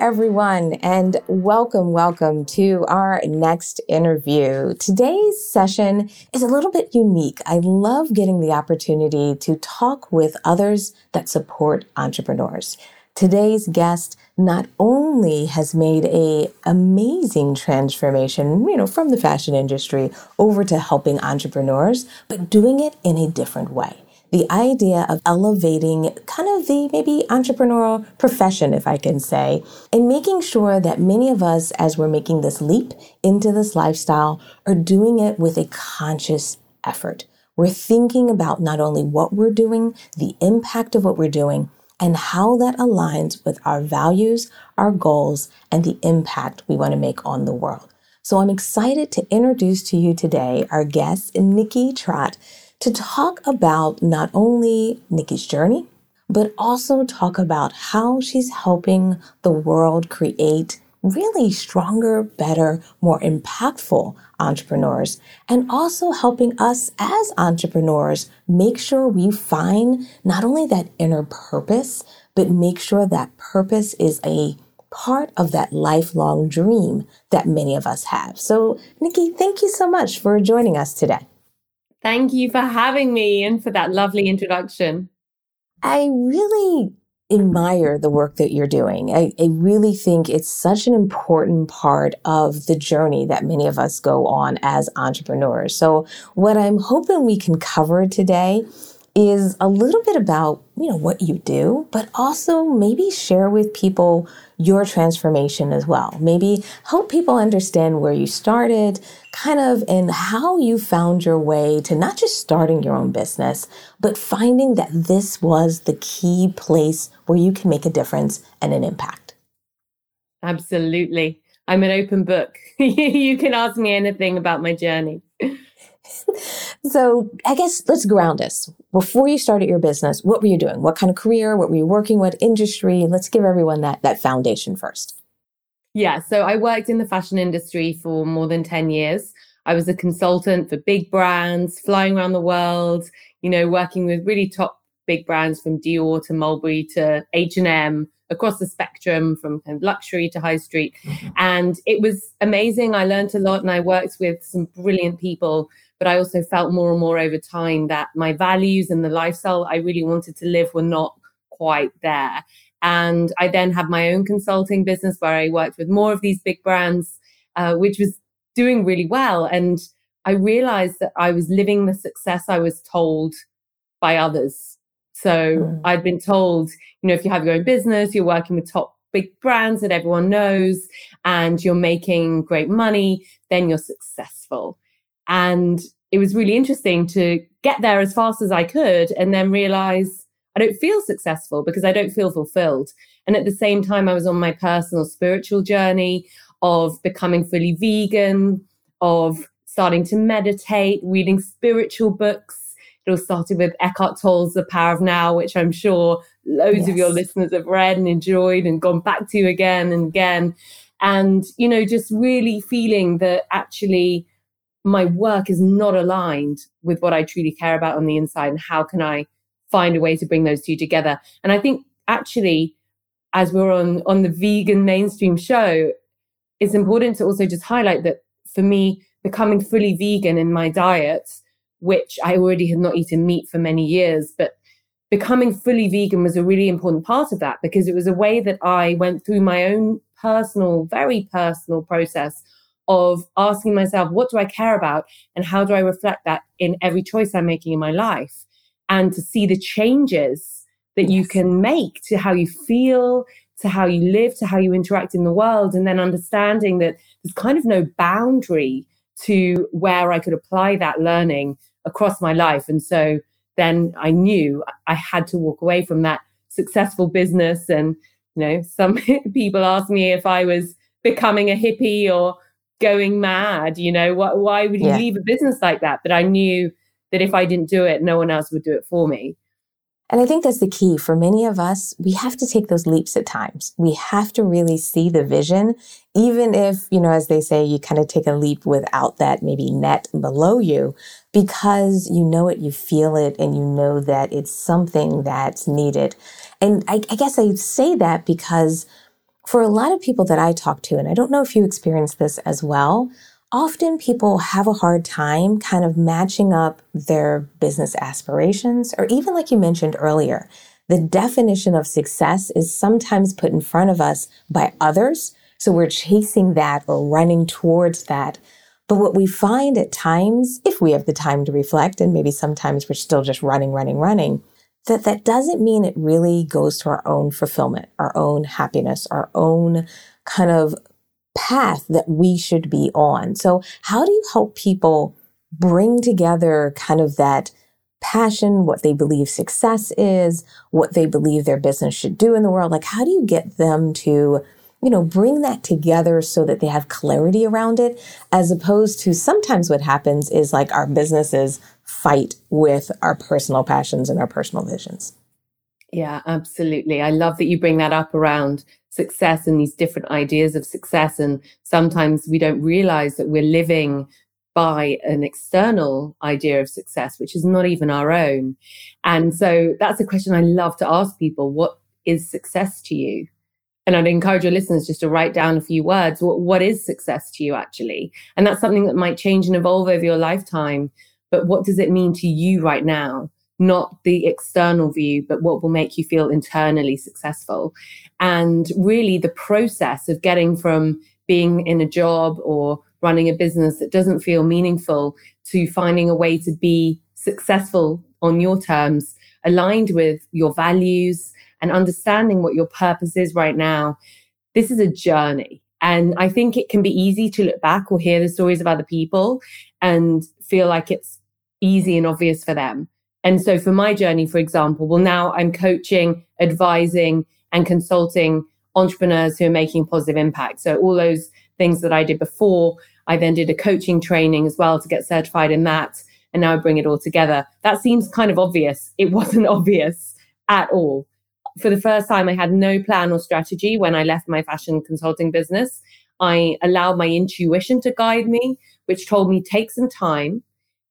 [0.00, 4.74] Everyone, and welcome, welcome to our next interview.
[4.74, 7.40] Today's session is a little bit unique.
[7.46, 12.76] I love getting the opportunity to talk with others that support entrepreneurs.
[13.14, 20.10] Today's guest not only has made a amazing transformation, you know, from the fashion industry
[20.38, 23.96] over to helping entrepreneurs, but doing it in a different way
[24.30, 30.08] the idea of elevating kind of the maybe entrepreneurial profession, if I can say, and
[30.08, 34.74] making sure that many of us, as we're making this leap into this lifestyle, are
[34.74, 37.26] doing it with a conscious effort.
[37.56, 42.16] We're thinking about not only what we're doing, the impact of what we're doing, and
[42.16, 47.24] how that aligns with our values, our goals, and the impact we want to make
[47.24, 47.92] on the world.
[48.22, 52.36] So I'm excited to introduce to you today our guest, Nikki Trott
[52.80, 55.86] to talk about not only Nikki's journey,
[56.28, 64.14] but also talk about how she's helping the world create really stronger, better, more impactful
[64.40, 71.22] entrepreneurs, and also helping us as entrepreneurs make sure we find not only that inner
[71.22, 72.02] purpose,
[72.34, 74.56] but make sure that purpose is a
[74.90, 78.38] part of that lifelong dream that many of us have.
[78.38, 81.26] So, Nikki, thank you so much for joining us today.
[82.06, 85.08] Thank you for having me and for that lovely introduction.
[85.82, 86.92] I really
[87.32, 89.10] admire the work that you're doing.
[89.10, 93.76] I, I, really think it's such an important part of the journey that many of
[93.76, 95.74] us go on as entrepreneurs.
[95.74, 98.62] So, what I'm hoping we can cover today
[99.16, 103.72] is a little bit about, you know, what you do, but also maybe share with
[103.72, 104.28] people
[104.58, 106.14] your transformation as well.
[106.20, 109.00] Maybe help people understand where you started,
[109.32, 113.66] kind of, and how you found your way to not just starting your own business,
[113.98, 118.74] but finding that this was the key place where you can make a difference and
[118.74, 119.34] an impact.
[120.42, 121.40] Absolutely.
[121.68, 122.58] I'm an open book.
[122.78, 125.22] you can ask me anything about my journey.
[126.84, 128.70] so I guess let's ground us.
[128.92, 130.82] Before you started your business, what were you doing?
[130.82, 131.56] What kind of career?
[131.56, 132.36] What were you working with?
[132.40, 133.06] Industry?
[133.08, 135.14] Let's give everyone that that foundation first.
[135.94, 139.32] Yeah, so I worked in the fashion industry for more than 10 years.
[139.64, 143.08] I was a consultant for big brands, flying around the world,
[143.40, 148.58] you know, working with really top big brands from Dior to Mulberry to H&M across
[148.58, 150.94] the spectrum from kind of luxury to high street.
[151.04, 151.28] Mm-hmm.
[151.38, 152.94] And it was amazing.
[152.94, 155.68] I learned a lot and I worked with some brilliant people
[155.98, 159.64] but I also felt more and more over time that my values and the lifestyle
[159.64, 161.14] I really wanted to live were not
[161.50, 162.44] quite there.
[162.82, 166.40] And I then had my own consulting business where I worked with more of these
[166.40, 167.18] big brands,
[167.56, 168.20] uh, which was
[168.54, 169.46] doing really well.
[169.46, 169.78] And
[170.24, 173.34] I realized that I was living the success I was told
[174.00, 174.76] by others.
[175.14, 175.80] So mm.
[175.84, 176.70] I'd been told,
[177.00, 179.92] you know, if you have your own business, you're working with top big brands that
[179.92, 180.88] everyone knows,
[181.24, 184.78] and you're making great money, then you're successful.
[185.28, 185.80] And
[186.12, 190.26] it was really interesting to get there as fast as I could and then realize
[190.56, 192.90] I don't feel successful because I don't feel fulfilled.
[193.26, 196.26] And at the same time, I was on my personal spiritual journey
[196.62, 198.64] of becoming fully vegan,
[199.00, 202.74] of starting to meditate, reading spiritual books.
[203.04, 206.88] It all started with Eckhart Tolle's The Power of Now, which I'm sure loads yes.
[206.88, 210.54] of your listeners have read and enjoyed and gone back to again and again.
[211.02, 214.26] And, you know, just really feeling that actually
[214.86, 218.60] my work is not aligned with what I truly care about on the inside and
[218.60, 219.26] how can I
[219.70, 221.20] find a way to bring those two together.
[221.42, 222.76] And I think actually,
[223.34, 225.92] as we're on on the vegan mainstream show,
[226.60, 228.18] it's important to also just highlight that
[228.54, 231.28] for me, becoming fully vegan in my diet,
[231.80, 234.52] which I already had not eaten meat for many years, but
[235.10, 238.40] becoming fully vegan was a really important part of that because it was a way
[238.40, 242.42] that I went through my own personal, very personal process
[242.88, 245.06] of asking myself, what do I care about?
[245.34, 248.44] And how do I reflect that in every choice I'm making in my life?
[248.88, 250.64] And to see the changes
[250.96, 251.10] that yes.
[251.10, 253.24] you can make to how you feel,
[253.60, 255.74] to how you live, to how you interact in the world.
[255.74, 258.86] And then understanding that there's kind of no boundary
[259.22, 262.68] to where I could apply that learning across my life.
[262.68, 263.20] And so
[263.56, 267.68] then I knew I had to walk away from that successful business.
[267.68, 267.96] And,
[268.34, 268.98] you know, some
[269.34, 272.36] people ask me if I was becoming a hippie or
[272.80, 274.98] going mad, you know, what, why would you yeah.
[274.98, 276.00] leave a business like that?
[276.02, 276.70] But I knew
[277.12, 279.36] that if I didn't do it, no one else would do it for me.
[280.08, 281.92] And I think that's the key for many of us.
[281.98, 283.74] We have to take those leaps at times.
[283.76, 285.74] We have to really see the vision,
[286.14, 289.42] even if, you know, as they say, you kind of take a leap without that
[289.42, 290.94] maybe net below you,
[291.32, 296.14] because you know it, you feel it, and you know that it's something that's needed.
[296.60, 298.86] And I, I guess I say that because
[299.46, 301.64] for a lot of people that I talk to, and I don't know if you
[301.64, 303.10] experience this as well,
[303.52, 309.34] often people have a hard time kind of matching up their business aspirations, or even
[309.34, 310.48] like you mentioned earlier,
[310.88, 315.34] the definition of success is sometimes put in front of us by others.
[315.58, 318.38] So we're chasing that or running towards that.
[318.88, 322.30] But what we find at times, if we have the time to reflect, and maybe
[322.30, 324.42] sometimes we're still just running, running, running,
[324.86, 329.30] that that doesn't mean it really goes to our own fulfillment, our own happiness, our
[329.34, 329.86] own
[330.24, 330.74] kind of
[331.36, 333.36] path that we should be on.
[333.36, 335.16] So, how do you help people
[335.52, 337.50] bring together kind of that
[338.00, 342.50] passion, what they believe success is, what they believe their business should do in the
[342.50, 342.72] world?
[342.72, 344.44] Like, how do you get them to,
[344.82, 349.14] you know, bring that together so that they have clarity around it, as opposed to
[349.14, 354.64] sometimes what happens is like our businesses fight with our personal passions and our personal
[354.64, 355.14] visions.
[355.92, 357.00] Yeah, absolutely.
[357.00, 361.18] I love that you bring that up around success and these different ideas of success.
[361.18, 364.08] And sometimes we don't realize that we're living
[364.54, 368.56] by an external idea of success, which is not even our own.
[369.04, 373.26] And so that's a question I love to ask people what is success to you?
[373.86, 376.20] And I'd encourage your listeners just to write down a few words.
[376.20, 378.12] What, what is success to you, actually?
[378.36, 380.90] And that's something that might change and evolve over your lifetime.
[381.30, 383.30] But what does it mean to you right now?
[383.58, 387.72] not the external view, but what will make you feel internally successful.
[388.20, 393.78] And really, the process of getting from being in a job or running a business
[393.78, 399.14] that doesn't feel meaningful to finding a way to be successful on your terms,
[399.44, 403.96] aligned with your values and understanding what your purpose is right now.
[404.54, 405.62] This is a journey.
[405.82, 408.66] And I think it can be easy to look back or hear the stories of
[408.66, 409.40] other people
[409.82, 411.18] and feel like it's
[411.60, 412.88] easy and obvious for them.
[413.24, 418.44] And so for my journey, for example, well, now I'm coaching, advising, and consulting
[418.76, 420.60] entrepreneurs who are making positive impact.
[420.60, 422.76] So all those things that I did before,
[423.06, 426.02] I then did a coaching training as well to get certified in that.
[426.32, 427.46] And now I bring it all together.
[427.62, 428.92] That seems kind of obvious.
[428.98, 430.14] It wasn't obvious
[430.48, 431.06] at all.
[431.58, 434.82] For the first time, I had no plan or strategy when I left my fashion
[434.82, 435.80] consulting business.
[436.20, 440.42] I allowed my intuition to guide me, which told me take some time,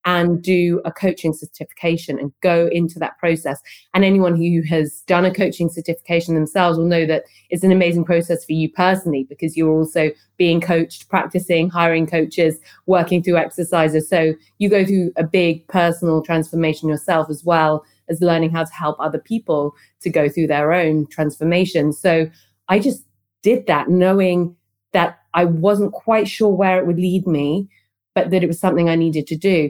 [0.06, 3.59] and do a coaching certification and go into that process.
[3.95, 8.06] And anyone who has done a coaching certification themselves will know that it's an amazing
[8.06, 14.07] process for you personally because you're also being coached, practicing, hiring coaches, working through exercises.
[14.07, 18.74] So you go through a big personal transformation yourself as well as learning how to
[18.74, 21.91] help other people to go through their own transformation.
[21.91, 22.30] So
[22.69, 23.03] I just
[23.41, 24.56] did that knowing
[24.91, 27.67] that I wasn't quite sure where it would lead me
[28.15, 29.69] but that it was something I needed to do.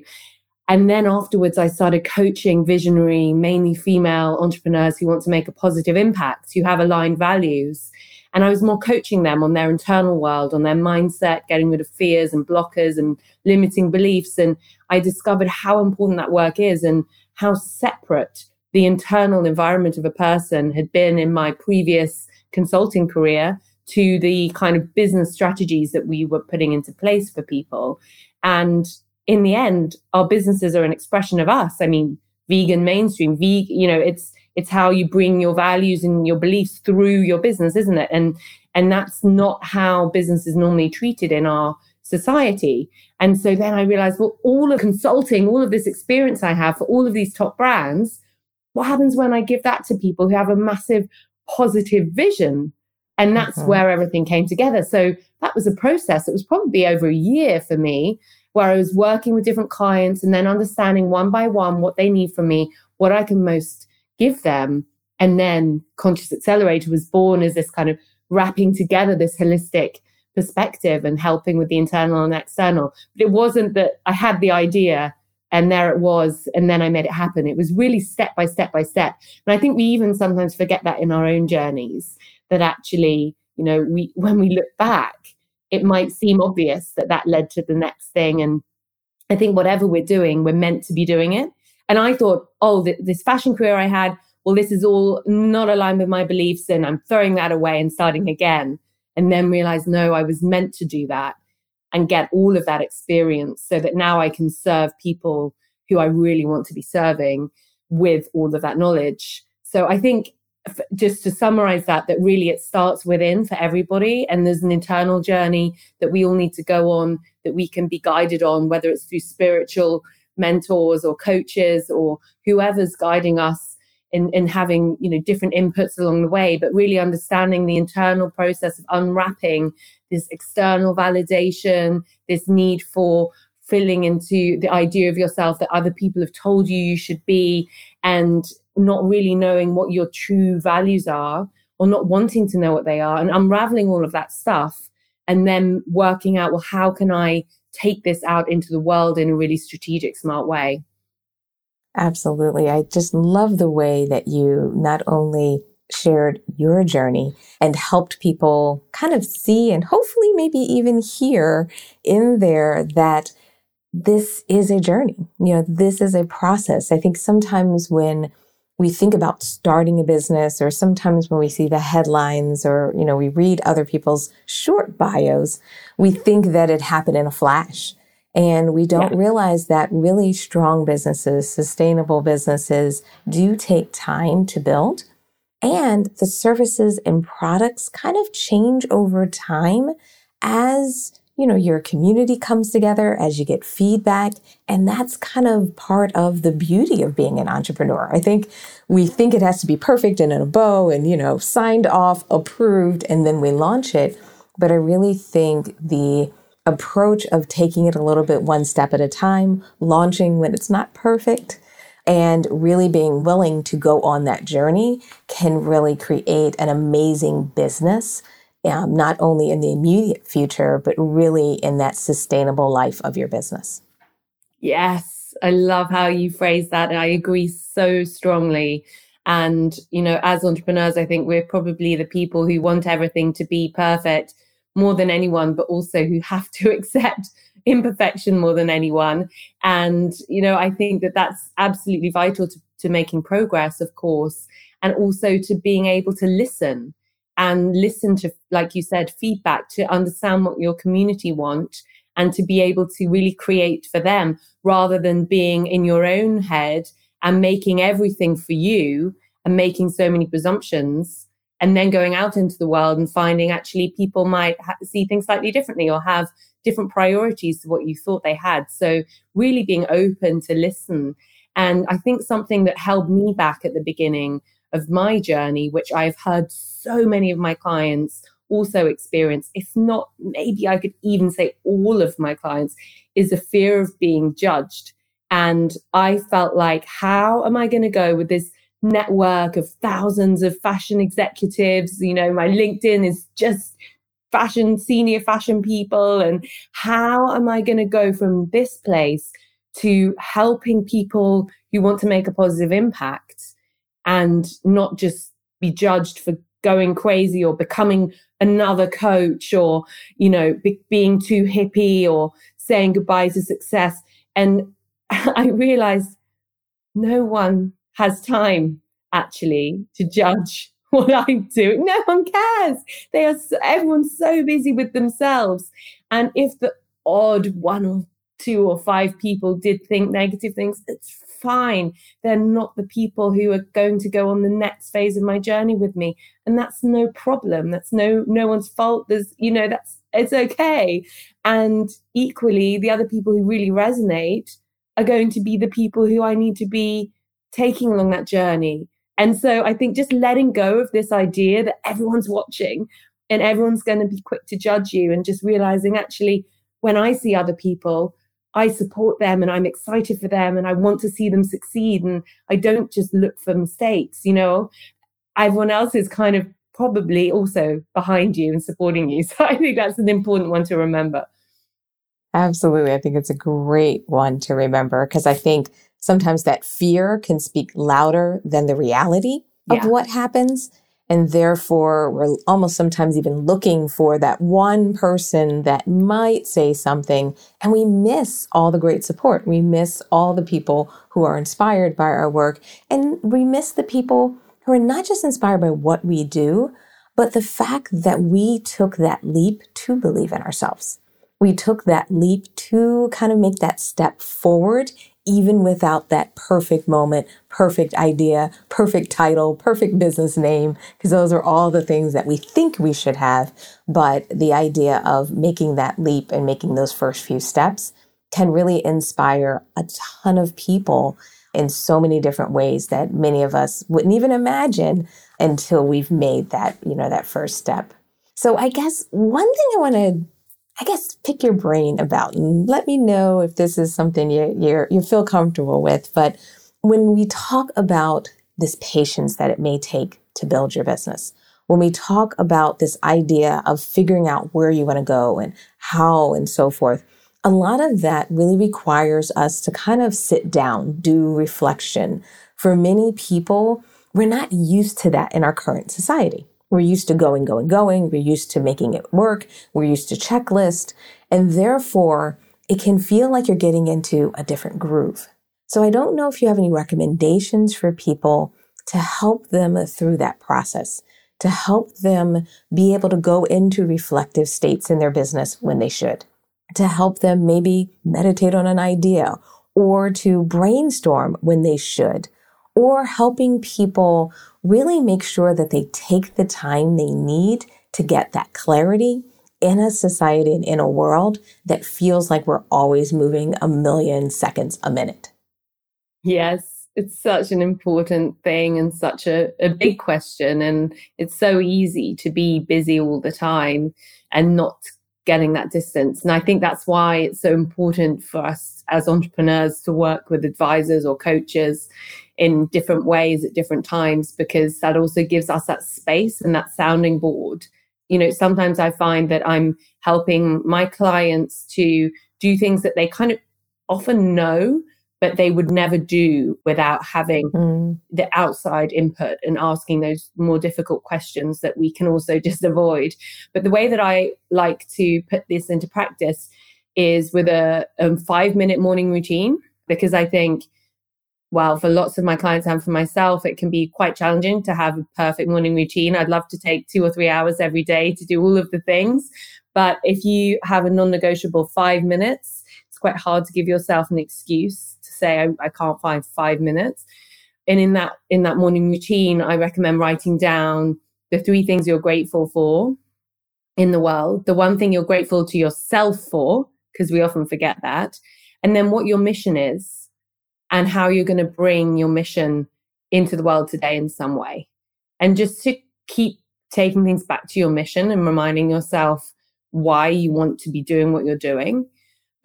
[0.67, 5.51] And then afterwards, I started coaching visionary, mainly female entrepreneurs who want to make a
[5.51, 7.91] positive impact, who have aligned values.
[8.33, 11.81] And I was more coaching them on their internal world, on their mindset, getting rid
[11.81, 14.37] of fears and blockers and limiting beliefs.
[14.37, 14.57] And
[14.89, 20.09] I discovered how important that work is and how separate the internal environment of a
[20.09, 26.07] person had been in my previous consulting career to the kind of business strategies that
[26.07, 27.99] we were putting into place for people.
[28.45, 28.85] And
[29.27, 31.73] in the end, our businesses are an expression of us.
[31.81, 36.25] I mean, vegan mainstream, vegan, you know, it's it's how you bring your values and
[36.25, 38.09] your beliefs through your business, isn't it?
[38.11, 38.37] And
[38.75, 42.87] and that's not how business is normally treated in our society.
[43.19, 46.77] And so then I realized, well, all of consulting, all of this experience I have
[46.77, 48.21] for all of these top brands,
[48.73, 51.07] what happens when I give that to people who have a massive
[51.49, 52.73] positive vision?
[53.17, 53.69] And that's mm-hmm.
[53.69, 54.84] where everything came together.
[54.84, 56.27] So that was a process.
[56.27, 58.19] It was probably over a year for me
[58.53, 62.10] where I was working with different clients and then understanding one by one what they
[62.10, 64.86] need from me, what I can most give them.
[65.19, 67.98] And then Conscious Accelerator was born as this kind of
[68.29, 69.98] wrapping together this holistic
[70.36, 72.93] perspective and helping with the internal and external.
[73.15, 75.13] But it wasn't that I had the idea
[75.51, 77.48] and there it was and then I made it happen.
[77.48, 79.15] It was really step by step by step.
[79.45, 82.17] And I think we even sometimes forget that in our own journeys
[82.49, 85.35] that actually, you know, we when we look back,
[85.71, 88.41] it might seem obvious that that led to the next thing.
[88.41, 88.61] And
[89.29, 91.49] I think whatever we're doing, we're meant to be doing it.
[91.87, 95.69] And I thought, oh, th- this fashion career I had well, this is all not
[95.69, 98.79] aligned with my beliefs and I'm throwing that away and starting again.
[99.17, 101.35] And then realize, no, I was meant to do that
[101.93, 105.55] and get all of that experience so that now I can serve people
[105.89, 107.49] who I really want to be serving
[107.89, 109.43] with all of that knowledge.
[109.63, 110.31] So I think
[110.93, 114.27] just to summarize that, that really it starts within for everybody.
[114.29, 117.88] And there's an internal journey that we all need to go on that we can
[117.88, 120.03] be guided on, whether it's through spiritual
[120.38, 123.77] mentors or coaches or whoever's guiding us
[124.12, 128.29] in, in having, you know, different inputs along the way, but really understanding the internal
[128.29, 129.72] process of unwrapping
[130.10, 133.29] this external validation, this need for
[133.62, 137.67] filling into the idea of yourself that other people have told you you should be
[138.03, 138.45] and
[138.77, 143.00] not really knowing what your true values are or not wanting to know what they
[143.00, 144.89] are and unraveling all of that stuff
[145.27, 149.29] and then working out well how can i take this out into the world in
[149.29, 150.84] a really strategic smart way
[151.98, 155.60] absolutely i just love the way that you not only
[155.91, 161.70] shared your journey and helped people kind of see and hopefully maybe even hear
[162.03, 163.32] in there that
[163.96, 165.15] this is a journey.
[165.39, 166.91] You know, this is a process.
[166.91, 168.32] I think sometimes when
[168.77, 173.05] we think about starting a business or sometimes when we see the headlines or, you
[173.05, 175.60] know, we read other people's short bios,
[175.98, 177.94] we think that it happened in a flash.
[178.34, 179.17] And we don't yeah.
[179.17, 185.05] realize that really strong businesses, sustainable businesses do take time to build.
[185.62, 189.91] And the services and products kind of change over time
[190.41, 194.33] as you know, your community comes together as you get feedback.
[194.67, 198.09] And that's kind of part of the beauty of being an entrepreneur.
[198.13, 198.49] I think
[198.87, 201.85] we think it has to be perfect and in a bow and, you know, signed
[201.85, 204.17] off, approved, and then we launch it.
[204.57, 206.31] But I really think the
[206.65, 210.69] approach of taking it a little bit one step at a time, launching when it's
[210.69, 211.59] not perfect,
[212.07, 218.23] and really being willing to go on that journey can really create an amazing business
[218.65, 223.27] um, not only in the immediate future, but really in that sustainable life of your
[223.27, 223.81] business.
[224.60, 226.91] Yes, I love how you phrase that.
[226.91, 228.84] I agree so strongly.
[229.25, 233.45] And, you know, as entrepreneurs, I think we're probably the people who want everything to
[233.45, 234.34] be perfect
[234.75, 237.29] more than anyone, but also who have to accept
[237.65, 239.29] imperfection more than anyone.
[239.63, 244.48] And, you know, I think that that's absolutely vital to, to making progress, of course,
[244.84, 246.93] and also to being able to listen
[247.37, 251.81] and listen to, like you said, feedback to understand what your community want
[252.17, 256.41] and to be able to really create for them rather than being in your own
[256.41, 256.89] head
[257.23, 259.13] and making everything for you
[259.43, 261.27] and making so many presumptions
[261.61, 265.25] and then going out into the world and finding actually people might ha- see things
[265.25, 266.29] slightly differently or have
[266.63, 268.65] different priorities to what you thought they had.
[268.69, 269.03] So
[269.35, 271.15] really being open to listen.
[271.55, 274.41] And I think something that held me back at the beginning
[274.75, 280.10] of my journey, which I've heard so many of my clients also experience, if not
[280.20, 282.75] maybe I could even say all of my clients,
[283.15, 284.94] is a fear of being judged.
[285.32, 288.51] And I felt like, how am I going to go with this
[288.84, 292.00] network of thousands of fashion executives?
[292.00, 293.75] You know, my LinkedIn is just
[294.32, 296.22] fashion, senior fashion people.
[296.22, 299.32] And how am I going to go from this place
[299.77, 303.54] to helping people who want to make a positive impact?
[304.05, 306.33] And not just be judged for
[306.63, 309.83] going crazy or becoming another coach or
[310.17, 314.01] you know be, being too hippie or saying goodbye to success.
[314.35, 314.74] And
[315.12, 316.17] i realized
[316.95, 318.81] no one has time
[319.13, 322.77] actually to judge what i'm doing no one cares.
[323.13, 325.69] They are so, everyone's so busy with themselves.
[326.12, 326.74] And if the
[327.05, 328.05] odd one or
[328.39, 331.93] two or five people did think negative things it's fine.
[332.23, 335.39] They're not the people who are going to go on the next phase of my
[335.39, 336.17] journey with me.
[336.45, 337.71] And that's no problem.
[337.71, 339.07] That's no no one's fault.
[339.07, 341.05] There's, you know, that's it's okay.
[341.43, 344.57] And equally, the other people who really resonate
[344.97, 347.11] are going to be the people who I need to be
[347.51, 348.87] taking along that journey.
[349.17, 352.87] And so I think just letting go of this idea that everyone's watching
[353.29, 356.45] and everyone's going to be quick to judge you and just realizing actually
[356.81, 358.13] when I see other people
[358.55, 362.03] I support them and I'm excited for them and I want to see them succeed.
[362.03, 364.69] And I don't just look for mistakes, you know,
[365.38, 369.24] everyone else is kind of probably also behind you and supporting you.
[369.38, 371.25] So I think that's an important one to remember.
[372.33, 372.93] Absolutely.
[372.93, 375.69] I think it's a great one to remember because I think
[376.00, 379.88] sometimes that fear can speak louder than the reality of yeah.
[379.88, 380.69] what happens.
[381.07, 387.35] And therefore, we're almost sometimes even looking for that one person that might say something.
[387.62, 389.47] And we miss all the great support.
[389.47, 392.59] We miss all the people who are inspired by our work.
[392.89, 394.35] And we miss the people
[394.65, 396.74] who are not just inspired by what we do,
[397.15, 401.00] but the fact that we took that leap to believe in ourselves.
[401.39, 404.91] We took that leap to kind of make that step forward
[405.25, 411.41] even without that perfect moment, perfect idea, perfect title, perfect business name, because those are
[411.41, 413.51] all the things that we think we should have.
[413.88, 417.94] But the idea of making that leap and making those first few steps
[418.32, 419.86] can really inspire a
[420.24, 421.17] ton of people
[421.53, 425.08] in so many different ways that many of us wouldn't even imagine
[425.39, 427.94] until we've made that, you know, that first step.
[428.36, 430.25] So I guess one thing I want to
[430.79, 434.55] I guess pick your brain about and let me know if this is something you
[434.60, 436.12] you you feel comfortable with.
[436.13, 436.38] But
[436.82, 441.34] when we talk about this patience that it may take to build your business,
[441.67, 445.53] when we talk about this idea of figuring out where you want to go and
[445.77, 447.03] how and so forth,
[447.44, 452.24] a lot of that really requires us to kind of sit down, do reflection.
[452.55, 456.46] For many people, we're not used to that in our current society.
[456.69, 458.10] We're used to going, going, going.
[458.10, 459.48] We're used to making it work.
[459.74, 460.93] We're used to checklist.
[461.29, 465.27] And therefore, it can feel like you're getting into a different groove.
[465.67, 468.53] So I don't know if you have any recommendations for people
[468.88, 471.01] to help them through that process,
[471.39, 475.89] to help them be able to go into reflective states in their business when they
[475.89, 476.25] should,
[476.75, 479.36] to help them maybe meditate on an idea
[479.74, 482.29] or to brainstorm when they should,
[482.75, 488.34] or helping people really make sure that they take the time they need to get
[488.34, 489.24] that clarity
[489.62, 494.29] in a society and in a world that feels like we're always moving a million
[494.29, 495.32] seconds a minute.
[496.24, 500.62] Yes, it's such an important thing and such a, a big question.
[500.62, 503.94] And it's so easy to be busy all the time
[504.32, 504.77] and not
[505.25, 506.22] getting that distance.
[506.22, 510.46] And I think that's why it's so important for us as entrepreneurs to work with
[510.46, 511.90] advisors or coaches
[512.38, 516.74] in different ways at different times because that also gives us that space and that
[516.74, 517.66] sounding board.
[518.09, 523.07] You know, sometimes I find that I'm helping my clients to do things that they
[523.07, 523.40] kind of
[523.90, 524.81] often know,
[525.25, 528.00] but they would never do without having mm.
[528.11, 533.16] the outside input and asking those more difficult questions that we can also just avoid.
[533.51, 536.48] But the way that I like to put this into practice
[536.96, 539.57] is with a, a five minute morning routine,
[539.88, 540.66] because I think
[541.51, 544.75] well, for lots of my clients and for myself, it can be quite challenging to
[544.75, 546.16] have a perfect morning routine.
[546.16, 548.81] I'd love to take two or three hours every day to do all of the
[548.81, 549.29] things.
[549.74, 554.11] But if you have a non negotiable five minutes, it's quite hard to give yourself
[554.11, 557.05] an excuse say, I, I can't find five minutes.
[557.67, 560.99] And in that in that morning routine, I recommend writing down
[561.31, 562.95] the three things you're grateful for
[563.77, 567.77] in the world, the one thing you're grateful to yourself for, because we often forget
[567.81, 568.19] that,
[568.63, 570.09] and then what your mission is
[570.71, 572.67] and how you're going to bring your mission
[573.11, 574.67] into the world today in some way.
[575.19, 575.75] And just to
[576.07, 576.39] keep
[576.71, 579.31] taking things back to your mission and reminding yourself
[579.71, 581.85] why you want to be doing what you're doing.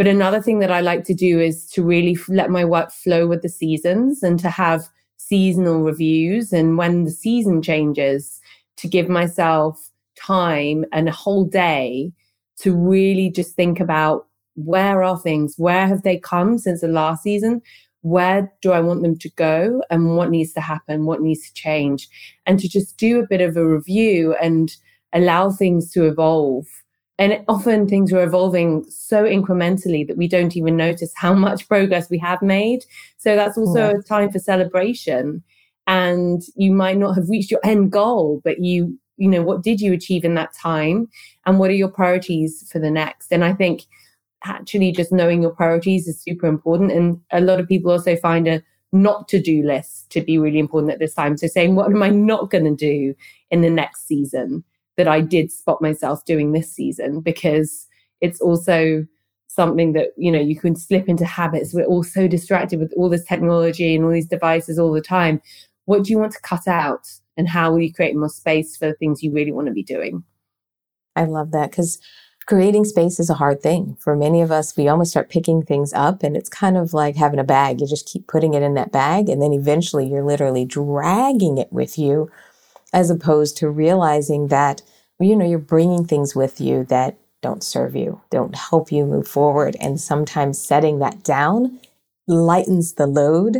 [0.01, 3.27] But another thing that I like to do is to really let my work flow
[3.27, 6.55] with the seasons and to have seasonal reviews.
[6.55, 8.41] And when the season changes,
[8.79, 12.13] to give myself time and a whole day
[12.61, 15.57] to really just think about where are things?
[15.59, 17.61] Where have they come since the last season?
[18.03, 21.53] where do I want them to go and what needs to happen, what needs to
[21.53, 22.09] change,
[22.47, 24.75] and to just do a bit of a review and
[25.13, 26.65] allow things to evolve.
[27.21, 32.09] And often things are evolving so incrementally that we don't even notice how much progress
[32.09, 32.87] we have made.
[33.19, 33.99] So that's also yeah.
[33.99, 35.45] a time for celebration.
[35.87, 39.83] And you might not have reached your end goal, but you, you know, what did
[39.83, 41.09] you achieve in that time?
[41.45, 43.31] And what are your priorities for the next?
[43.31, 43.83] And I think
[44.45, 46.91] actually just knowing your priorities is super important.
[46.91, 50.59] And a lot of people also find a not to do list to be really
[50.59, 51.37] important at this time.
[51.37, 53.15] So saying, what am I not going to do
[53.51, 54.65] in the next season
[55.01, 57.21] that I did spot myself doing this season?
[57.21, 57.89] Because
[58.21, 59.07] it's also
[59.49, 61.73] something that, you know, you can slip into habits.
[61.73, 65.41] We're all so distracted with all this technology and all these devices all the time.
[65.87, 67.09] What do you want to cut out?
[67.39, 69.83] And how will you create more space for the things you really want to be
[69.83, 70.23] doing?
[71.17, 71.99] I love that because
[72.47, 73.97] creating space is a hard thing.
[73.99, 77.17] For many of us, we almost start picking things up and it's kind of like
[77.17, 77.81] having a bag.
[77.81, 81.73] You just keep putting it in that bag and then eventually you're literally dragging it
[81.73, 82.31] with you
[82.93, 84.83] as opposed to realizing that,
[85.19, 89.27] you know, you're bringing things with you that don't serve you, don't help you move
[89.27, 89.77] forward.
[89.81, 91.81] And sometimes setting that down
[92.27, 93.59] lightens the load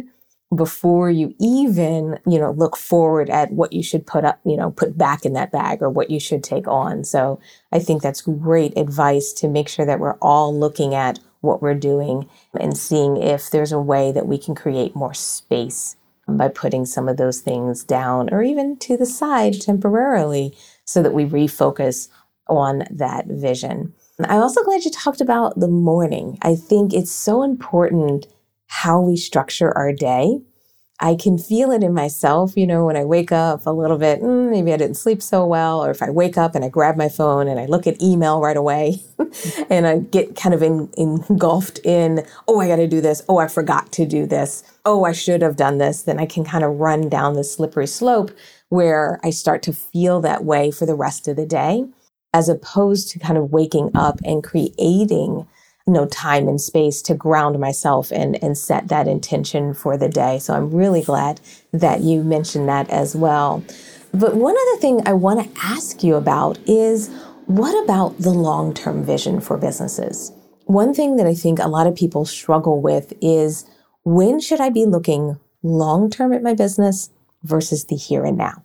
[0.55, 4.71] before you even, you know, look forward at what you should put up, you know,
[4.73, 7.05] put back in that bag or what you should take on.
[7.05, 7.39] So
[7.73, 11.75] I think that's great advice to make sure that we're all looking at what we're
[11.75, 15.97] doing and seeing if there's a way that we can create more space
[16.31, 21.03] Um, by putting some of those things down or even to the side temporarily so
[21.03, 22.09] that we refocus
[22.49, 23.93] on that vision.
[24.25, 26.39] I'm also glad you talked about the morning.
[26.43, 28.27] I think it's so important
[28.67, 30.41] how we structure our day.
[31.03, 34.21] I can feel it in myself, you know, when I wake up a little bit,
[34.21, 36.97] mm, maybe I didn't sleep so well, or if I wake up and I grab
[36.97, 39.03] my phone and I look at email right away
[39.71, 43.23] and I get kind of in, engulfed in, oh, I got to do this.
[43.31, 44.63] Oh, I forgot to do this.
[44.85, 46.03] Oh, I should have done this.
[46.03, 48.31] Then I can kind of run down the slippery slope
[48.69, 51.87] where I start to feel that way for the rest of the day,
[52.35, 55.49] as opposed to kind of waking up and creating
[55.87, 60.39] know, time and space to ground myself and, and set that intention for the day.
[60.39, 61.41] So I'm really glad
[61.73, 63.65] that you mentioned that as well.
[64.13, 67.09] But one other thing I want to ask you about is
[67.47, 70.33] what about the long term vision for businesses?
[70.65, 73.65] One thing that I think a lot of people struggle with is
[74.05, 77.11] when should I be looking long term at my business
[77.43, 78.63] versus the here and now?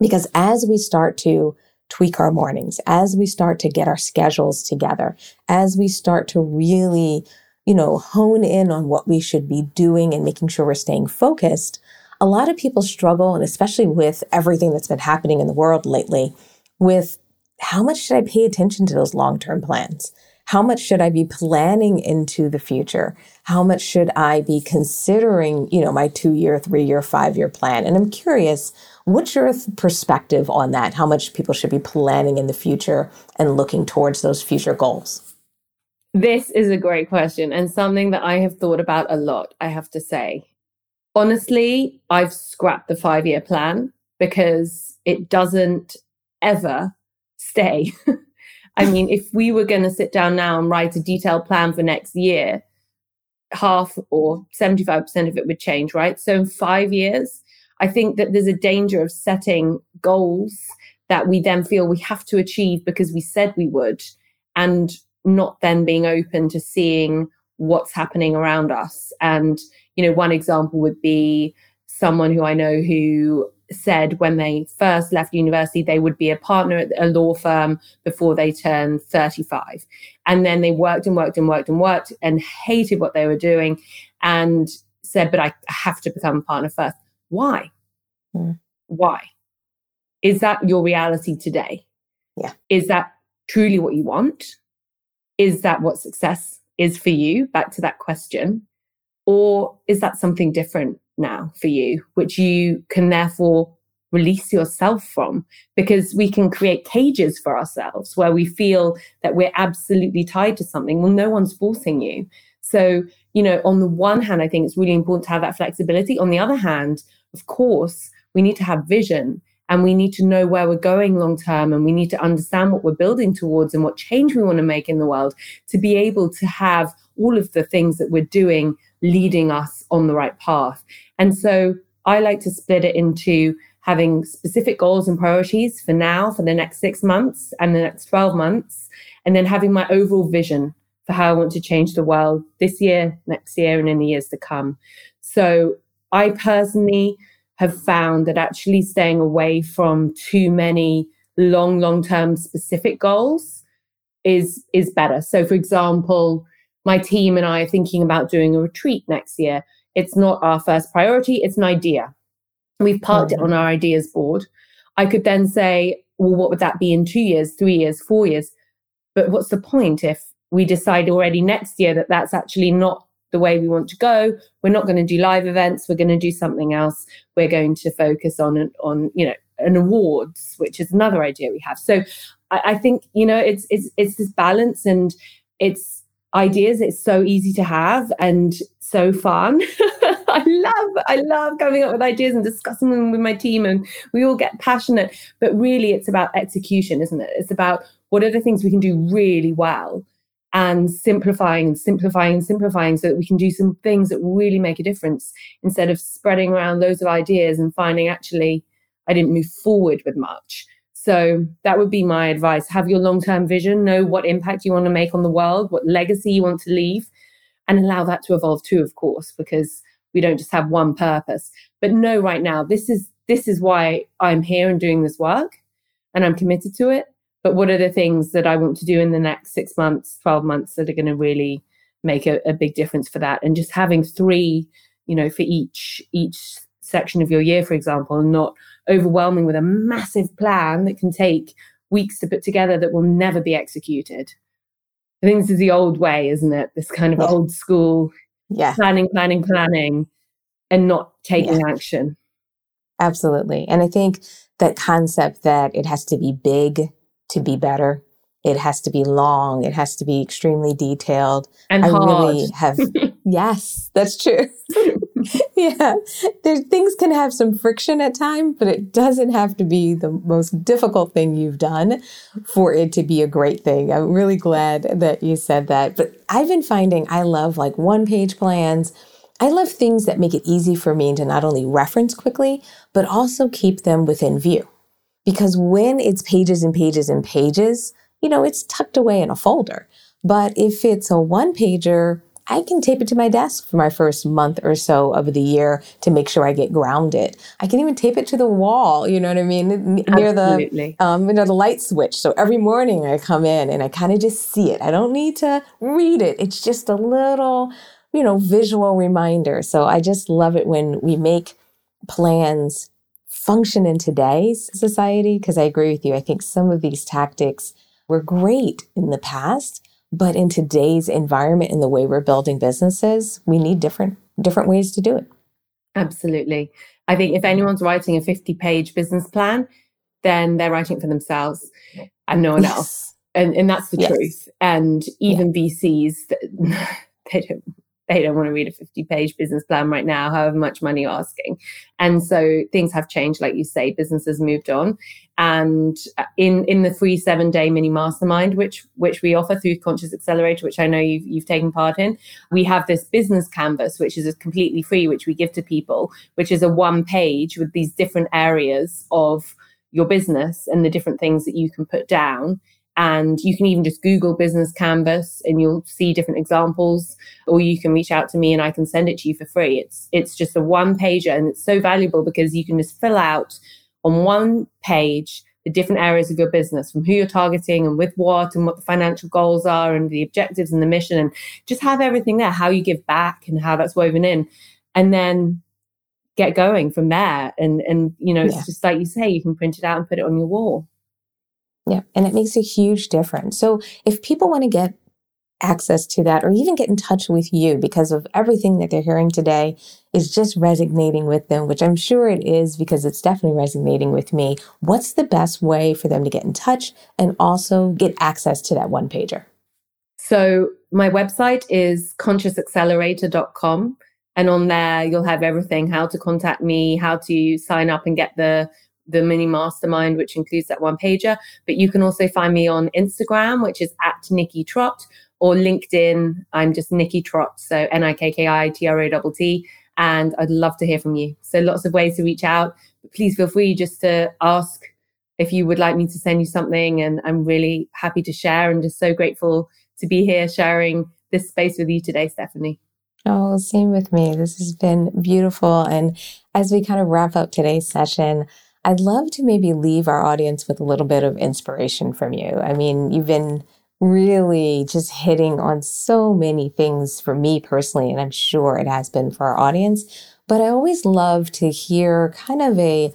[0.00, 1.56] Because as we start to
[1.88, 5.16] tweak our mornings, as we start to get our schedules together,
[5.48, 7.24] as we start to really,
[7.64, 11.06] you know, hone in on what we should be doing and making sure we're staying
[11.06, 11.80] focused,
[12.20, 15.86] a lot of people struggle, and especially with everything that's been happening in the world
[15.86, 16.34] lately,
[16.78, 17.18] with
[17.60, 20.12] how much should I pay attention to those long term plans?
[20.46, 23.16] How much should I be planning into the future?
[23.42, 27.48] How much should I be considering, you know, my two year, three year, five year
[27.48, 27.84] plan?
[27.84, 28.72] And I'm curious,
[29.06, 30.92] what's your perspective on that?
[30.92, 35.34] How much people should be planning in the future and looking towards those future goals?
[36.12, 39.68] This is a great question and something that I have thought about a lot, I
[39.68, 40.44] have to say.
[41.14, 45.96] Honestly, I've scrapped the five year plan because it doesn't
[46.42, 46.94] ever
[47.36, 47.92] stay.
[48.76, 51.72] I mean, if we were going to sit down now and write a detailed plan
[51.72, 52.62] for next year,
[53.52, 56.18] half or 75% of it would change, right?
[56.18, 57.42] So in five years,
[57.80, 60.56] I think that there's a danger of setting goals
[61.08, 64.02] that we then feel we have to achieve because we said we would
[64.56, 64.92] and
[65.24, 69.12] not then being open to seeing what's happening around us.
[69.20, 69.58] And,
[69.96, 71.54] you know, one example would be
[71.86, 76.36] someone who I know who said when they first left university they would be a
[76.36, 79.84] partner at a law firm before they turned 35
[80.26, 83.36] and then they worked and worked and worked and worked and hated what they were
[83.36, 83.80] doing
[84.22, 84.68] and
[85.02, 86.96] said but i have to become a partner first
[87.28, 87.70] why?
[88.36, 88.58] Mm.
[88.88, 89.20] why?
[90.22, 91.86] Is that your reality today?
[92.36, 92.52] Yeah.
[92.68, 93.12] Is that
[93.48, 94.56] truly what you want?
[95.38, 97.46] Is that what success is for you?
[97.46, 98.62] Back to that question.
[99.26, 103.72] Or is that something different now for you, which you can therefore
[104.12, 105.44] release yourself from?
[105.74, 110.64] Because we can create cages for ourselves where we feel that we're absolutely tied to
[110.64, 111.02] something.
[111.02, 112.26] Well, no one's forcing you.
[112.68, 115.56] So, you know, on the one hand, I think it's really important to have that
[115.56, 116.18] flexibility.
[116.18, 120.24] On the other hand, of course, we need to have vision and we need to
[120.24, 123.72] know where we're going long term and we need to understand what we're building towards
[123.72, 125.34] and what change we want to make in the world
[125.68, 130.06] to be able to have all of the things that we're doing leading us on
[130.06, 130.84] the right path.
[131.18, 131.74] And so
[132.04, 136.54] I like to split it into having specific goals and priorities for now, for the
[136.54, 138.88] next six months and the next 12 months,
[139.24, 140.74] and then having my overall vision
[141.06, 144.06] for how I want to change the world this year, next year, and in the
[144.06, 144.76] years to come.
[145.20, 145.76] So
[146.12, 147.16] I personally
[147.56, 153.62] have found that actually staying away from too many long, long term specific goals
[154.24, 155.20] is is better.
[155.20, 156.44] So for example,
[156.84, 159.64] my team and I are thinking about doing a retreat next year.
[159.94, 162.14] It's not our first priority, it's an idea.
[162.80, 163.40] We've parked mm-hmm.
[163.40, 164.46] it on our ideas board.
[164.96, 168.26] I could then say, well, what would that be in two years, three years, four
[168.26, 168.50] years?
[169.14, 173.38] But what's the point if we decide already next year that that's actually not the
[173.38, 174.32] way we want to go?
[174.62, 175.88] We're not going to do live events.
[175.88, 177.06] We're going to do something else.
[177.36, 181.62] We're going to focus on on you know an awards, which is another idea we
[181.64, 181.78] have.
[181.78, 182.02] So
[182.50, 185.14] I, I think you know it's it's it's this balance and
[185.58, 186.04] it's
[186.34, 186.80] ideas.
[186.80, 189.60] It's so easy to have and so fun.
[190.28, 193.86] I love, I love coming up with ideas and discussing them with my team, and
[194.12, 195.16] we all get passionate.
[195.40, 197.30] But really, it's about execution, isn't it?
[197.36, 200.04] It's about what are the things we can do really well
[200.56, 204.58] and simplifying and simplifying and simplifying so that we can do some things that really
[204.58, 208.64] make a difference instead of spreading around loads of ideas and finding actually
[209.06, 210.64] I didn't move forward with much.
[210.94, 212.68] So that would be my advice.
[212.68, 215.70] Have your long term vision, know what impact you want to make on the world,
[215.70, 217.10] what legacy you want to leave,
[217.68, 219.82] and allow that to evolve too, of course, because
[220.14, 221.50] we don't just have one purpose.
[221.82, 225.58] But know right now, this is this is why I'm here and doing this work
[226.14, 227.04] and I'm committed to it.
[227.46, 230.18] But what are the things that I want to do in the next six months,
[230.22, 231.62] 12 months that are going to really
[232.02, 233.38] make a, a big difference for that?
[233.40, 234.66] And just having three,
[235.06, 238.56] you know, for each each section of your year, for example, and not
[238.90, 241.54] overwhelming with a massive plan that can take
[241.88, 244.34] weeks to put together that will never be executed.
[245.22, 246.72] I think this is the old way, isn't it?
[246.74, 247.26] This kind of yeah.
[247.26, 248.10] old school
[248.48, 248.74] yeah.
[248.74, 250.08] planning, planning, planning,
[250.68, 251.68] and not taking yeah.
[251.68, 252.16] action.
[252.98, 253.68] Absolutely.
[253.68, 254.24] And I think
[254.58, 256.90] that concept that it has to be big
[257.30, 258.02] to be better,
[258.44, 261.48] it has to be long, it has to be extremely detailed.
[261.68, 262.04] And I hard.
[262.04, 262.78] really have,
[263.24, 264.48] yes, that's true.
[265.56, 265.96] yeah.
[266.44, 270.10] There's things can have some friction at times, but it doesn't have to be the
[270.10, 272.02] most difficult thing you've done
[272.44, 273.92] for it to be a great thing.
[273.92, 275.96] I'm really glad that you said that.
[275.96, 278.92] But I've been finding I love like one page plans
[279.38, 282.62] I love things that make it easy for me to not only reference quickly,
[282.94, 284.66] but also keep them within view.
[285.26, 289.36] Because when it's pages and pages and pages, you know, it's tucked away in a
[289.36, 289.86] folder.
[290.24, 293.90] But if it's a one pager, I can tape it to my desk for my
[293.90, 297.36] first month or so of the year to make sure I get grounded.
[297.60, 300.96] I can even tape it to the wall, you know what I mean, near Absolutely.
[300.98, 302.14] the um, near the light switch.
[302.14, 304.80] So every morning I come in and I kind of just see it.
[304.80, 306.36] I don't need to read it.
[306.38, 307.72] It's just a little
[308.16, 309.62] you know, visual reminder.
[309.62, 311.52] So I just love it when we make
[312.08, 312.90] plans
[313.46, 316.14] function in today's society because I agree with you.
[316.14, 317.74] I think some of these tactics
[318.08, 323.40] were great in the past, but in today's environment and the way we're building businesses,
[323.46, 325.26] we need different different ways to do it.
[325.94, 326.70] Absolutely.
[327.08, 329.68] I think if anyone's writing a 50 page business plan,
[330.24, 331.70] then they're writing for themselves
[332.26, 332.76] and no one yes.
[332.76, 333.14] else.
[333.34, 334.10] And, and that's the yes.
[334.10, 334.48] truth.
[334.60, 335.62] And even yeah.
[335.62, 336.14] VCs,
[337.32, 337.64] they don't
[338.08, 341.02] they don't want to read a 50 page business plan right now, however much money
[341.02, 341.58] you're asking.
[341.98, 344.98] And so things have changed, like you say, businesses moved on.
[345.38, 349.78] And uh, in, in the free seven day mini mastermind, which, which we offer through
[349.80, 352.16] Conscious Accelerator, which I know you've, you've taken part in,
[352.50, 356.52] we have this business canvas, which is completely free, which we give to people, which
[356.52, 359.54] is a one page with these different areas of
[359.92, 362.60] your business and the different things that you can put down
[362.96, 367.78] and you can even just Google business canvas and you'll see different examples, or you
[367.80, 369.78] can reach out to me and I can send it to you for free.
[369.78, 373.16] It's it's just a one pager and it's so valuable because you can just fill
[373.16, 373.58] out
[374.04, 378.12] on one page the different areas of your business from who you're targeting and with
[378.14, 381.32] what and what the financial goals are and the objectives and the mission and
[381.66, 384.48] just have everything there, how you give back and how that's woven in.
[384.94, 385.60] And then
[386.36, 387.52] get going from there.
[387.58, 388.56] And and you know, yeah.
[388.56, 390.46] it's just like you say, you can print it out and put it on your
[390.46, 390.86] wall.
[391.88, 392.00] Yeah.
[392.14, 393.58] And it makes a huge difference.
[393.58, 394.94] So if people want to get
[395.62, 399.02] access to that or even get in touch with you because of everything that they're
[399.02, 399.76] hearing today
[400.12, 404.32] is just resonating with them, which I'm sure it is because it's definitely resonating with
[404.32, 404.56] me.
[404.80, 408.74] What's the best way for them to get in touch and also get access to
[408.74, 409.44] that one pager?
[410.18, 413.96] So my website is consciousaccelerator.com.
[414.38, 418.16] And on there, you'll have everything how to contact me, how to sign up and
[418.16, 418.68] get the
[419.08, 421.36] the mini mastermind, which includes that one pager.
[421.66, 425.06] But you can also find me on Instagram, which is at Nikki Trott,
[425.38, 426.44] or LinkedIn.
[426.52, 429.68] I'm just Nikki Trott, so N I K K I T R O T T.
[429.98, 431.34] And I'd love to hear from you.
[431.40, 432.76] So lots of ways to reach out.
[433.14, 434.82] Please feel free just to ask
[435.38, 437.00] if you would like me to send you something.
[437.00, 441.48] And I'm really happy to share and just so grateful to be here sharing this
[441.48, 442.78] space with you today, Stephanie.
[443.24, 444.36] Oh, same with me.
[444.36, 445.82] This has been beautiful.
[445.82, 446.16] And
[446.54, 448.46] as we kind of wrap up today's session,
[448.86, 452.60] I'd love to maybe leave our audience with a little bit of inspiration from you.
[452.62, 453.64] I mean, you've been
[454.00, 459.10] really just hitting on so many things for me personally, and I'm sure it has
[459.10, 460.04] been for our audience.
[460.46, 463.12] But I always love to hear kind of a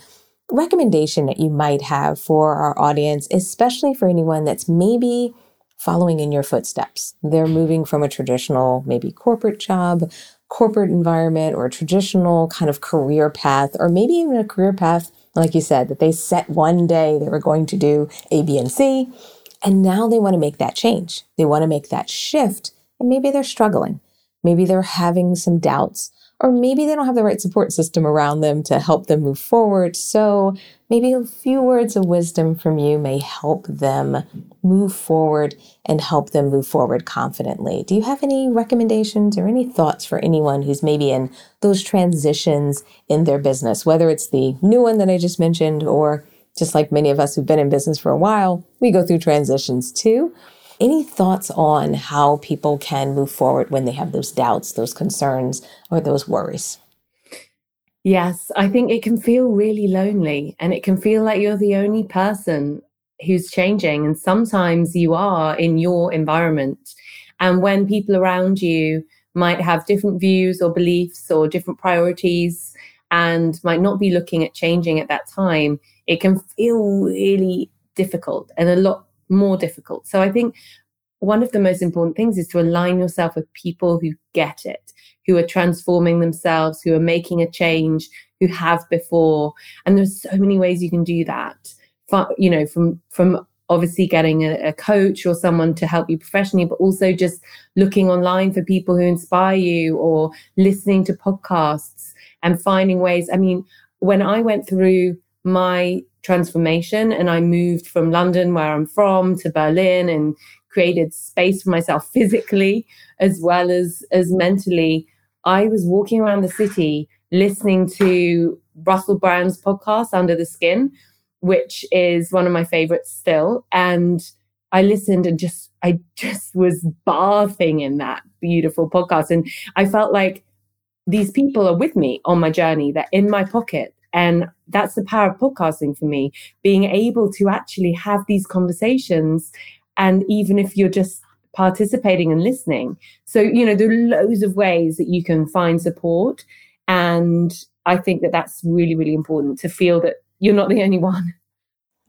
[0.51, 5.33] recommendation that you might have for our audience, especially for anyone that's maybe
[5.77, 7.15] following in your footsteps.
[7.23, 10.11] They're moving from a traditional, maybe corporate job,
[10.49, 15.11] corporate environment, or a traditional kind of career path, or maybe even a career path
[15.35, 18.57] like you said, that they set one day they were going to do A, B,
[18.57, 19.09] and C.
[19.63, 21.23] And now they want to make that change.
[21.37, 22.71] They want to make that shift.
[22.99, 23.99] And maybe they're struggling.
[24.43, 28.41] Maybe they're having some doubts or maybe they don't have the right support system around
[28.41, 29.95] them to help them move forward.
[29.95, 30.55] So
[30.89, 34.23] maybe a few words of wisdom from you may help them
[34.63, 35.53] move forward
[35.85, 37.83] and help them move forward confidently.
[37.83, 42.83] Do you have any recommendations or any thoughts for anyone who's maybe in those transitions
[43.07, 46.25] in their business, whether it's the new one that I just mentioned or
[46.57, 49.19] just like many of us who've been in business for a while, we go through
[49.19, 50.33] transitions too.
[50.81, 55.61] Any thoughts on how people can move forward when they have those doubts, those concerns,
[55.91, 56.79] or those worries?
[58.03, 61.75] Yes, I think it can feel really lonely and it can feel like you're the
[61.75, 62.81] only person
[63.23, 64.07] who's changing.
[64.07, 66.79] And sometimes you are in your environment.
[67.39, 72.75] And when people around you might have different views or beliefs or different priorities
[73.11, 78.49] and might not be looking at changing at that time, it can feel really difficult
[78.57, 80.07] and a lot more difficult.
[80.07, 80.55] So I think
[81.19, 84.91] one of the most important things is to align yourself with people who get it,
[85.25, 89.53] who are transforming themselves, who are making a change, who have before.
[89.85, 91.73] And there's so many ways you can do that.
[92.37, 96.65] You know, from from obviously getting a, a, coach or someone to help you professionally,
[96.65, 97.41] but also just
[97.77, 102.11] looking online for people who inspire you or listening to podcasts
[102.43, 103.29] and finding ways.
[103.31, 103.63] I mean,
[103.99, 105.15] when I went through
[105.45, 110.35] my transformation and I moved from London, where I'm from, to Berlin and
[110.69, 112.85] created space for myself physically
[113.19, 115.07] as well as as mentally,
[115.45, 120.91] I was walking around the city listening to Russell Brand's podcast, Under the Skin,
[121.39, 123.65] which is one of my favorites still.
[123.71, 124.21] And
[124.71, 129.29] I listened and just, I just was bathing in that beautiful podcast.
[129.29, 130.43] And I felt like
[131.07, 133.95] these people are with me on my journey, they're in my pocket.
[134.13, 136.31] And that's the power of podcasting for me,
[136.63, 139.51] being able to actually have these conversations.
[139.97, 141.21] And even if you're just
[141.53, 142.97] participating and listening.
[143.25, 146.45] So, you know, there are loads of ways that you can find support.
[146.87, 147.53] And
[147.85, 151.33] I think that that's really, really important to feel that you're not the only one.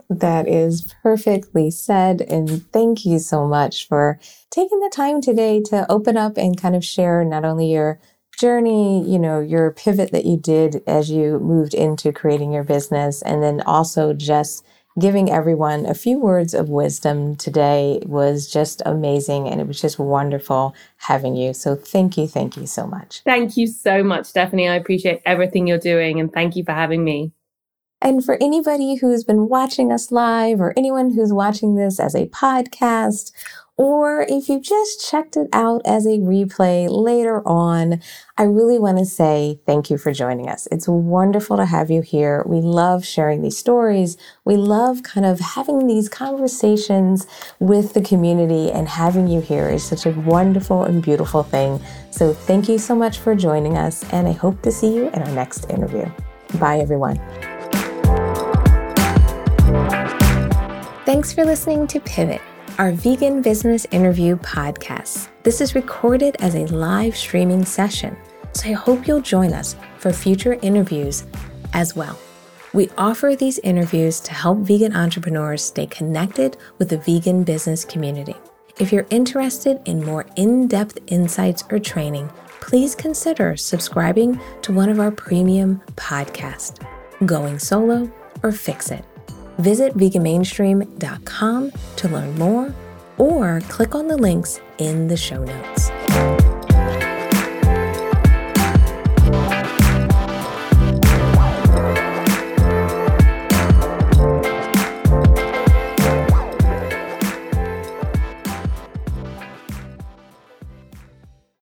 [0.09, 2.21] That is perfectly said.
[2.21, 4.19] And thank you so much for
[4.51, 7.99] taking the time today to open up and kind of share not only your
[8.43, 13.23] journey, you know, your pivot that you did as you moved into creating your business,
[13.23, 14.67] and then also just
[14.99, 19.49] giving everyone a few words of wisdom today was just amazing.
[19.49, 21.55] And it was just wonderful having you.
[21.55, 22.27] So thank you.
[22.27, 23.23] Thank you so much.
[23.25, 24.69] Thank you so much, Stephanie.
[24.69, 26.21] I appreciate everything you're doing.
[26.21, 27.33] And thank you for having me.
[28.03, 32.27] And for anybody who's been watching us live or anyone who's watching this as a
[32.27, 33.31] podcast,
[33.77, 38.01] or if you just checked it out as a replay later on,
[38.37, 40.69] I really want to say thank you for joining us.
[40.71, 42.45] It's wonderful to have you here.
[42.47, 44.17] We love sharing these stories.
[44.45, 47.27] We love kind of having these conversations
[47.61, 51.81] with the community and having you here is such a wonderful and beautiful thing.
[52.11, 55.23] So thank you so much for joining us and I hope to see you in
[55.23, 56.11] our next interview.
[56.59, 57.17] Bye everyone.
[61.05, 62.41] Thanks for listening to Pivot,
[62.83, 65.29] our vegan business interview podcast.
[65.45, 68.17] This is recorded as a live streaming session,
[68.55, 71.25] so I hope you'll join us for future interviews
[71.75, 72.19] as well.
[72.73, 78.35] We offer these interviews to help vegan entrepreneurs stay connected with the vegan business community.
[78.81, 84.89] If you're interested in more in depth insights or training, please consider subscribing to one
[84.89, 86.85] of our premium podcasts,
[87.27, 88.11] Going Solo
[88.43, 89.05] or Fix It.
[89.59, 92.75] Visit veganmainstream.com to learn more
[93.19, 95.91] or click on the links in the show notes.